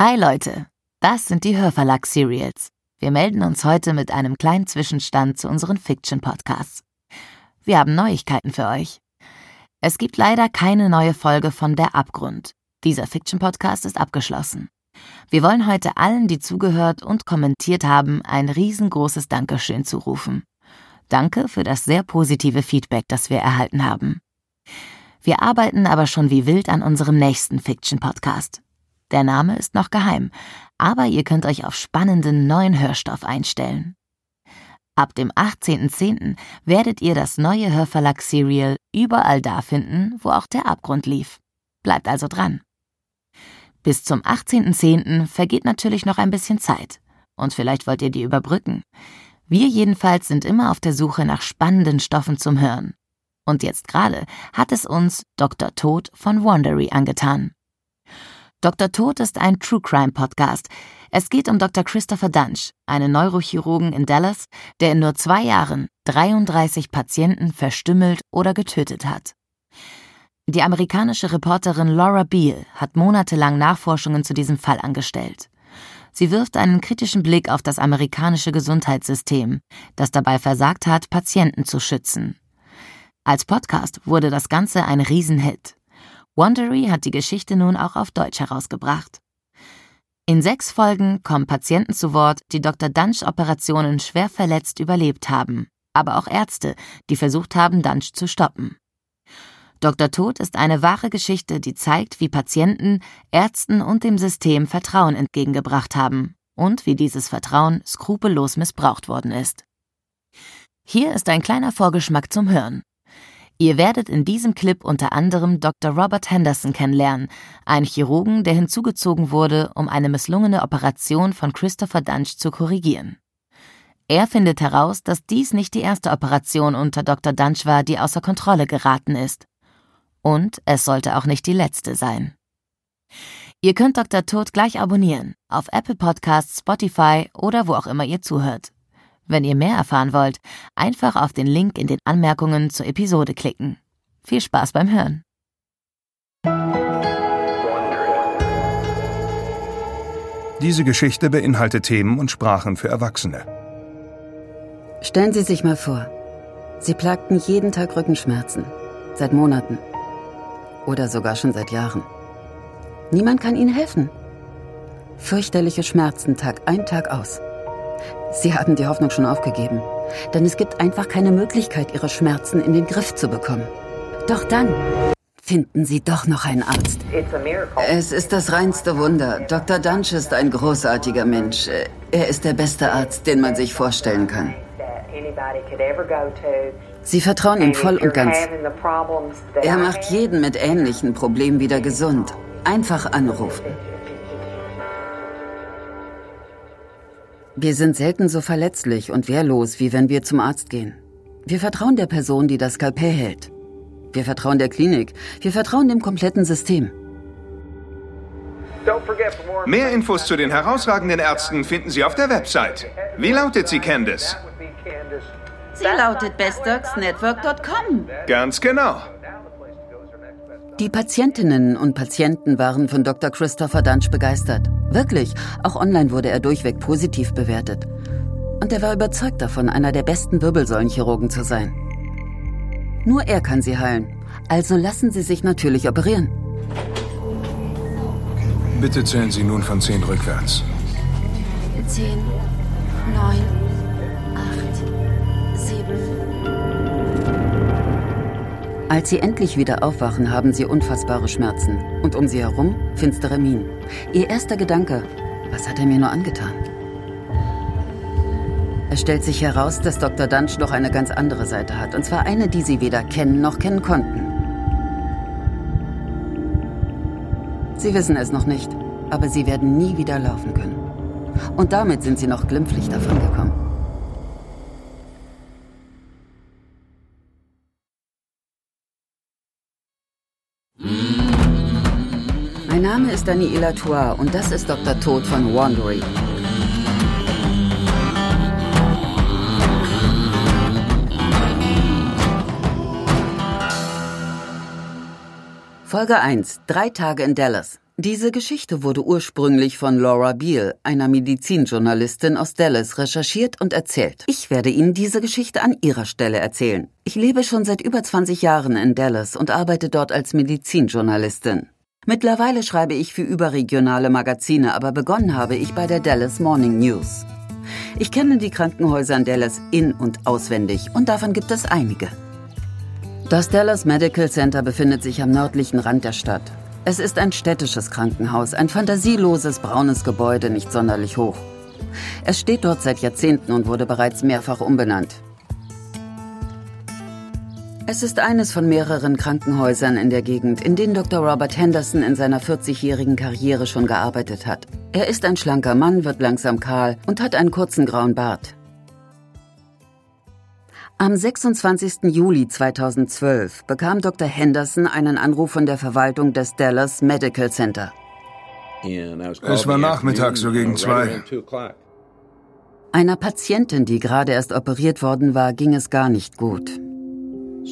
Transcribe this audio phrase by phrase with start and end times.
[0.00, 0.68] Hi Leute,
[1.00, 2.68] das sind die Hörverlag-Serials.
[3.00, 6.84] Wir melden uns heute mit einem kleinen Zwischenstand zu unseren Fiction-Podcasts.
[7.64, 9.00] Wir haben Neuigkeiten für euch.
[9.80, 12.52] Es gibt leider keine neue Folge von Der Abgrund.
[12.84, 14.68] Dieser Fiction-Podcast ist abgeschlossen.
[15.30, 20.44] Wir wollen heute allen, die zugehört und kommentiert haben, ein riesengroßes Dankeschön zurufen.
[21.08, 24.20] Danke für das sehr positive Feedback, das wir erhalten haben.
[25.22, 28.62] Wir arbeiten aber schon wie wild an unserem nächsten Fiction-Podcast.
[29.10, 30.30] Der Name ist noch geheim,
[30.76, 33.96] aber ihr könnt euch auf spannenden neuen Hörstoff einstellen.
[34.96, 36.36] Ab dem 18.10.
[36.64, 41.38] werdet ihr das neue Hörverlag-Serial überall da finden, wo auch der Abgrund lief.
[41.84, 42.62] Bleibt also dran.
[43.84, 45.26] Bis zum 18.10.
[45.26, 47.00] vergeht natürlich noch ein bisschen Zeit.
[47.36, 48.82] Und vielleicht wollt ihr die überbrücken.
[49.46, 52.94] Wir jedenfalls sind immer auf der Suche nach spannenden Stoffen zum Hören.
[53.46, 55.74] Und jetzt gerade hat es uns Dr.
[55.74, 57.52] Tod von Wandery angetan.
[58.60, 58.90] Dr.
[58.90, 60.68] Tod ist ein True Crime Podcast.
[61.12, 61.84] Es geht um Dr.
[61.84, 64.46] Christopher Dunch, einen Neurochirurgen in Dallas,
[64.80, 69.34] der in nur zwei Jahren 33 Patienten verstümmelt oder getötet hat.
[70.48, 75.48] Die amerikanische Reporterin Laura Beale hat monatelang Nachforschungen zu diesem Fall angestellt.
[76.10, 79.60] Sie wirft einen kritischen Blick auf das amerikanische Gesundheitssystem,
[79.94, 82.36] das dabei versagt hat, Patienten zu schützen.
[83.22, 85.77] Als Podcast wurde das Ganze ein Riesenhit.
[86.38, 89.18] Wandery hat die Geschichte nun auch auf Deutsch herausgebracht.
[90.24, 92.90] In sechs Folgen kommen Patienten zu Wort, die Dr.
[92.90, 96.76] Dunch Operationen schwer verletzt überlebt haben, aber auch Ärzte,
[97.10, 98.76] die versucht haben, Dunch zu stoppen.
[99.80, 100.12] Dr.
[100.12, 103.00] Tod ist eine wahre Geschichte, die zeigt, wie Patienten,
[103.32, 109.64] Ärzten und dem System Vertrauen entgegengebracht haben und wie dieses Vertrauen skrupellos missbraucht worden ist.
[110.86, 112.82] Hier ist ein kleiner Vorgeschmack zum Hören.
[113.60, 115.90] Ihr werdet in diesem Clip unter anderem Dr.
[115.90, 117.26] Robert Henderson kennenlernen,
[117.66, 123.18] einen Chirurgen, der hinzugezogen wurde, um eine misslungene Operation von Christopher Dunch zu korrigieren.
[124.06, 127.32] Er findet heraus, dass dies nicht die erste Operation unter Dr.
[127.32, 129.46] Dunch war, die außer Kontrolle geraten ist.
[130.22, 132.34] Und es sollte auch nicht die letzte sein.
[133.60, 134.24] Ihr könnt Dr.
[134.24, 138.70] Tod gleich abonnieren, auf Apple Podcasts, Spotify oder wo auch immer ihr zuhört.
[139.28, 140.38] Wenn ihr mehr erfahren wollt,
[140.74, 143.78] einfach auf den Link in den Anmerkungen zur Episode klicken.
[144.24, 145.22] Viel Spaß beim Hören.
[150.60, 153.44] Diese Geschichte beinhaltet Themen und Sprachen für Erwachsene.
[155.02, 156.10] Stellen Sie sich mal vor,
[156.80, 158.64] Sie plagten jeden Tag Rückenschmerzen.
[159.14, 159.78] Seit Monaten.
[160.86, 162.02] Oder sogar schon seit Jahren.
[163.10, 164.10] Niemand kann Ihnen helfen.
[165.16, 167.40] Fürchterliche Schmerzen Tag ein, Tag aus.
[168.30, 169.80] Sie haben die Hoffnung schon aufgegeben.
[170.34, 173.66] Denn es gibt einfach keine Möglichkeit, Ihre Schmerzen in den Griff zu bekommen.
[174.26, 174.74] Doch dann
[175.42, 177.00] finden Sie doch noch einen Arzt.
[177.88, 179.40] Es ist das reinste Wunder.
[179.48, 179.78] Dr.
[179.78, 181.68] Dunch ist ein großartiger Mensch.
[182.10, 184.54] Er ist der beste Arzt, den man sich vorstellen kann.
[187.02, 188.36] Sie vertrauen ihm voll und ganz.
[189.62, 192.34] Er macht jeden mit ähnlichen Problemen wieder gesund.
[192.64, 193.64] Einfach anrufen.
[197.60, 200.94] Wir sind selten so verletzlich und wehrlos, wie wenn wir zum Arzt gehen.
[201.44, 203.50] Wir vertrauen der Person, die das Skalpell hält.
[204.12, 205.12] Wir vertrauen der Klinik.
[205.40, 206.92] Wir vertrauen dem kompletten System.
[209.66, 212.86] Mehr Infos zu den herausragenden Ärzten finden Sie auf der Website.
[213.16, 214.36] Wie lautet sie, Candice?
[215.74, 218.08] Sie lautet bestdogsnetwork.com.
[218.28, 219.02] Ganz genau.
[220.80, 223.30] Die Patientinnen und Patienten waren von Dr.
[223.30, 224.70] Christopher Dunch begeistert.
[224.90, 225.34] Wirklich,
[225.64, 227.88] auch online wurde er durchweg positiv bewertet.
[228.62, 231.74] Und er war überzeugt davon, einer der besten Wirbelsäulenchirurgen zu sein.
[233.04, 234.22] Nur er kann sie heilen.
[234.48, 236.30] Also lassen Sie sich natürlich operieren.
[238.80, 240.62] Bitte zählen Sie nun von 10 rückwärts.
[241.88, 242.04] 10,
[243.14, 243.57] 9,
[248.98, 251.78] Als sie endlich wieder aufwachen, haben sie unfassbare Schmerzen.
[252.02, 253.64] Und um sie herum finstere Minen.
[254.12, 255.04] Ihr erster Gedanke,
[255.52, 256.50] was hat er mir nur angetan?
[258.90, 260.26] Es stellt sich heraus, dass Dr.
[260.26, 261.94] Dunch noch eine ganz andere Seite hat.
[261.94, 264.20] Und zwar eine, die sie weder kennen noch kennen konnten.
[267.76, 268.72] Sie wissen es noch nicht,
[269.10, 270.74] aber sie werden nie wieder laufen können.
[271.56, 273.67] Und damit sind sie noch glimpflich davongekommen.
[283.28, 284.98] Ist Daniela Tour und das ist Dr.
[285.00, 286.00] Tod von Wandery.
[295.84, 296.60] Folge 1.
[296.66, 297.80] Drei Tage in Dallas.
[297.98, 304.24] Diese Geschichte wurde ursprünglich von Laura Beale, einer Medizinjournalistin aus Dallas, recherchiert und erzählt.
[304.26, 306.88] Ich werde Ihnen diese Geschichte an Ihrer Stelle erzählen.
[307.04, 311.68] Ich lebe schon seit über 20 Jahren in Dallas und arbeite dort als Medizinjournalistin.
[312.08, 317.26] Mittlerweile schreibe ich für überregionale Magazine, aber begonnen habe ich bei der Dallas Morning News.
[317.98, 322.08] Ich kenne die Krankenhäuser in Dallas in- und auswendig und davon gibt es einige.
[323.28, 326.40] Das Dallas Medical Center befindet sich am nördlichen Rand der Stadt.
[326.86, 331.36] Es ist ein städtisches Krankenhaus, ein fantasieloses braunes Gebäude, nicht sonderlich hoch.
[332.24, 335.16] Es steht dort seit Jahrzehnten und wurde bereits mehrfach umbenannt.
[337.90, 341.26] Es ist eines von mehreren Krankenhäusern in der Gegend, in denen Dr.
[341.26, 344.66] Robert Henderson in seiner 40-jährigen Karriere schon gearbeitet hat.
[344.92, 348.54] Er ist ein schlanker Mann, wird langsam kahl und hat einen kurzen grauen Bart.
[350.98, 352.12] Am 26.
[352.12, 354.28] Juli 2012 bekam Dr.
[354.28, 357.94] Henderson einen Anruf von der Verwaltung des Dallas Medical Center.
[358.84, 361.22] Es war nachmittags, so gegen zwei.
[362.92, 366.70] Einer Patientin, die gerade erst operiert worden war, ging es gar nicht gut.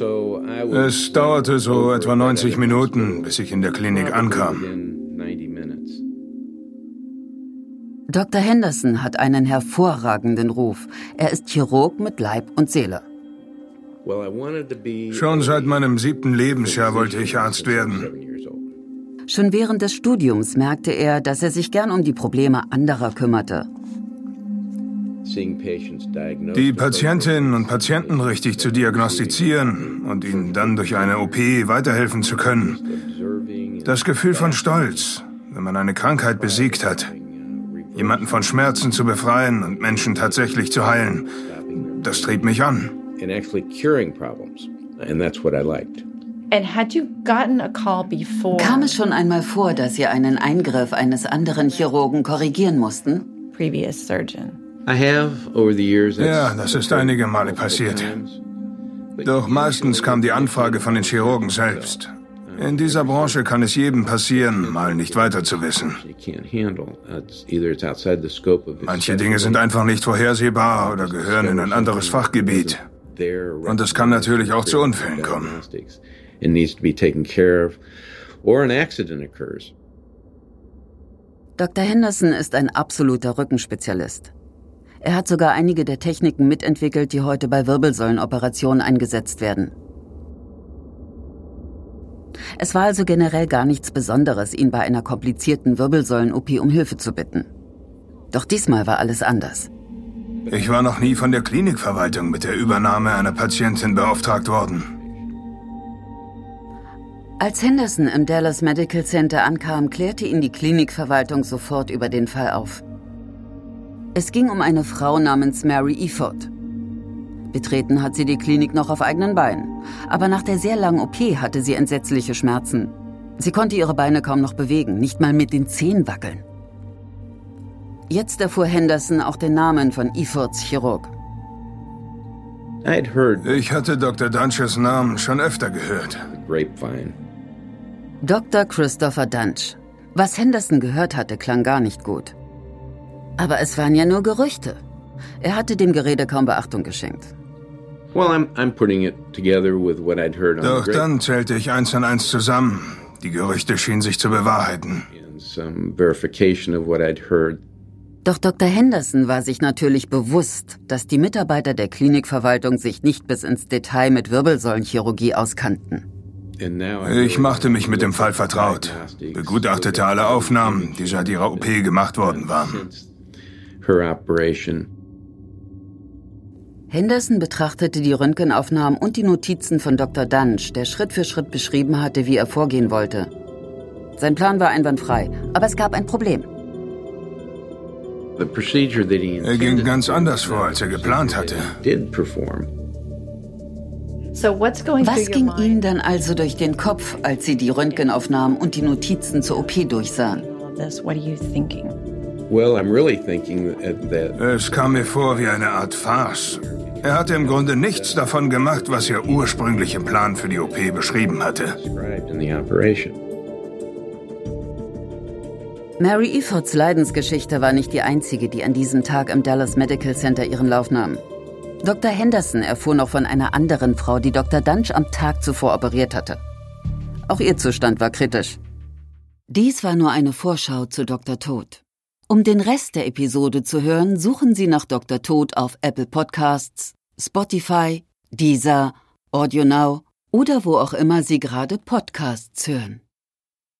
[0.00, 4.64] Es dauerte so etwa 90 Minuten, bis ich in der Klinik ankam.
[8.08, 8.40] Dr.
[8.40, 10.86] Henderson hat einen hervorragenden Ruf.
[11.16, 13.02] Er ist Chirurg mit Leib und Seele.
[15.12, 18.22] Schon seit meinem siebten Lebensjahr wollte ich Arzt werden.
[19.26, 23.68] Schon während des Studiums merkte er, dass er sich gern um die Probleme anderer kümmerte.
[25.24, 32.36] Die Patientinnen und Patienten richtig zu diagnostizieren und ihnen dann durch eine OP weiterhelfen zu
[32.36, 33.82] können.
[33.84, 37.12] Das Gefühl von Stolz, wenn man eine Krankheit besiegt hat.
[37.94, 41.28] Jemanden von Schmerzen zu befreien und Menschen tatsächlich zu heilen,
[42.02, 42.90] das trieb mich an
[43.22, 44.68] and actually curing problems.
[45.00, 46.04] And that's what I liked.
[46.50, 48.58] And had you gotten a call before?
[48.58, 53.52] Kam es schon einmal vor, dass Sie einen Eingriff eines anderen Chirurgen korrigieren mussten?
[53.52, 54.61] Previous surgeon.
[54.88, 56.16] I have over the years.
[56.16, 58.02] Ja, das ist einige Male passiert.
[59.24, 62.10] Doch meistens kam die Anfrage von den Chirurgen selbst.
[62.58, 65.96] In dieser Branche kann es jedem passieren, mal nicht weiter zu wissen.
[68.82, 72.78] Manche Dinge sind einfach nicht vorhersehbar oder gehören in ein anderes Fachgebiet.
[73.64, 75.48] Und es kann natürlich auch zu Unfällen kommen.
[81.56, 81.84] Dr.
[81.84, 84.32] Henderson ist ein absoluter Rückenspezialist.
[85.04, 89.72] Er hat sogar einige der Techniken mitentwickelt, die heute bei Wirbelsäulenoperationen eingesetzt werden.
[92.58, 97.12] Es war also generell gar nichts Besonderes, ihn bei einer komplizierten Wirbelsäulen-OP um Hilfe zu
[97.12, 97.46] bitten.
[98.30, 99.70] Doch diesmal war alles anders.
[100.46, 104.84] Ich war noch nie von der Klinikverwaltung mit der Übernahme einer Patientin beauftragt worden.
[107.40, 112.50] Als Henderson im Dallas Medical Center ankam, klärte ihn die Klinikverwaltung sofort über den Fall
[112.50, 112.84] auf.
[114.14, 116.50] Es ging um eine Frau namens Mary Eford.
[117.52, 121.16] Betreten hat sie die Klinik noch auf eigenen Beinen, aber nach der sehr langen OP
[121.36, 122.88] hatte sie entsetzliche Schmerzen.
[123.38, 126.44] Sie konnte ihre Beine kaum noch bewegen, nicht mal mit den Zehen wackeln.
[128.10, 131.08] Jetzt erfuhr Henderson auch den Namen von Efords Chirurg.
[133.46, 134.28] Ich hatte Dr.
[134.28, 136.18] Dunches Namen schon öfter gehört.
[138.22, 138.66] Dr.
[138.66, 139.76] Christopher Dunch.
[140.14, 142.34] Was Henderson gehört hatte, klang gar nicht gut.
[143.36, 144.76] Aber es waren ja nur Gerüchte.
[145.40, 147.34] Er hatte dem Gerede kaum Beachtung geschenkt.
[148.14, 148.36] Doch
[150.86, 152.80] dann zählte ich eins und eins zusammen.
[153.22, 155.06] Die Gerüchte schienen sich zu bewahrheiten.
[155.42, 157.58] some verification of what I'd heard
[158.24, 158.68] doch Dr.
[158.68, 164.12] Henderson war sich natürlich bewusst, dass die Mitarbeiter der Klinikverwaltung sich nicht bis ins Detail
[164.12, 166.04] mit Wirbelsäulenchirurgie auskannten.
[166.56, 172.16] Ich machte mich mit dem Fall vertraut, begutachtete alle Aufnahmen, die seit ihrer OP gemacht
[172.16, 172.90] worden waren.
[176.88, 180.26] Henderson betrachtete die Röntgenaufnahmen und die Notizen von Dr.
[180.26, 183.28] Dunch, der Schritt für Schritt beschrieben hatte, wie er vorgehen wollte.
[184.18, 186.44] Sein Plan war einwandfrei, aber es gab ein Problem.
[189.44, 191.54] Er ging ganz anders vor, als er geplant hatte.
[195.04, 199.42] Was ging Ihnen dann also durch den Kopf, als Sie die Röntgenaufnahmen und die Notizen
[199.42, 200.42] zur OP durchsahen?
[204.38, 206.60] Es kam mir vor wie eine Art Farce.
[207.02, 210.76] Er hatte im Grunde nichts davon gemacht, was er ursprünglich im Plan für die OP
[210.94, 211.76] beschrieben hatte.
[215.98, 220.44] Mary Effords Leidensgeschichte war nicht die einzige, die an diesem Tag im Dallas Medical Center
[220.44, 221.16] ihren Lauf nahm.
[221.84, 222.10] Dr.
[222.10, 224.60] Henderson erfuhr noch von einer anderen Frau, die Dr.
[224.60, 226.38] Dunch am Tag zuvor operiert hatte.
[227.28, 228.58] Auch ihr Zustand war kritisch.
[229.46, 231.38] Dies war nur eine Vorschau zu Dr.
[231.38, 231.82] Tod.
[232.32, 235.20] Um den Rest der Episode zu hören, suchen Sie nach Dr.
[235.20, 238.94] Tod auf Apple Podcasts, Spotify, Deezer,
[239.32, 243.02] AudioNow oder wo auch immer Sie gerade Podcasts hören.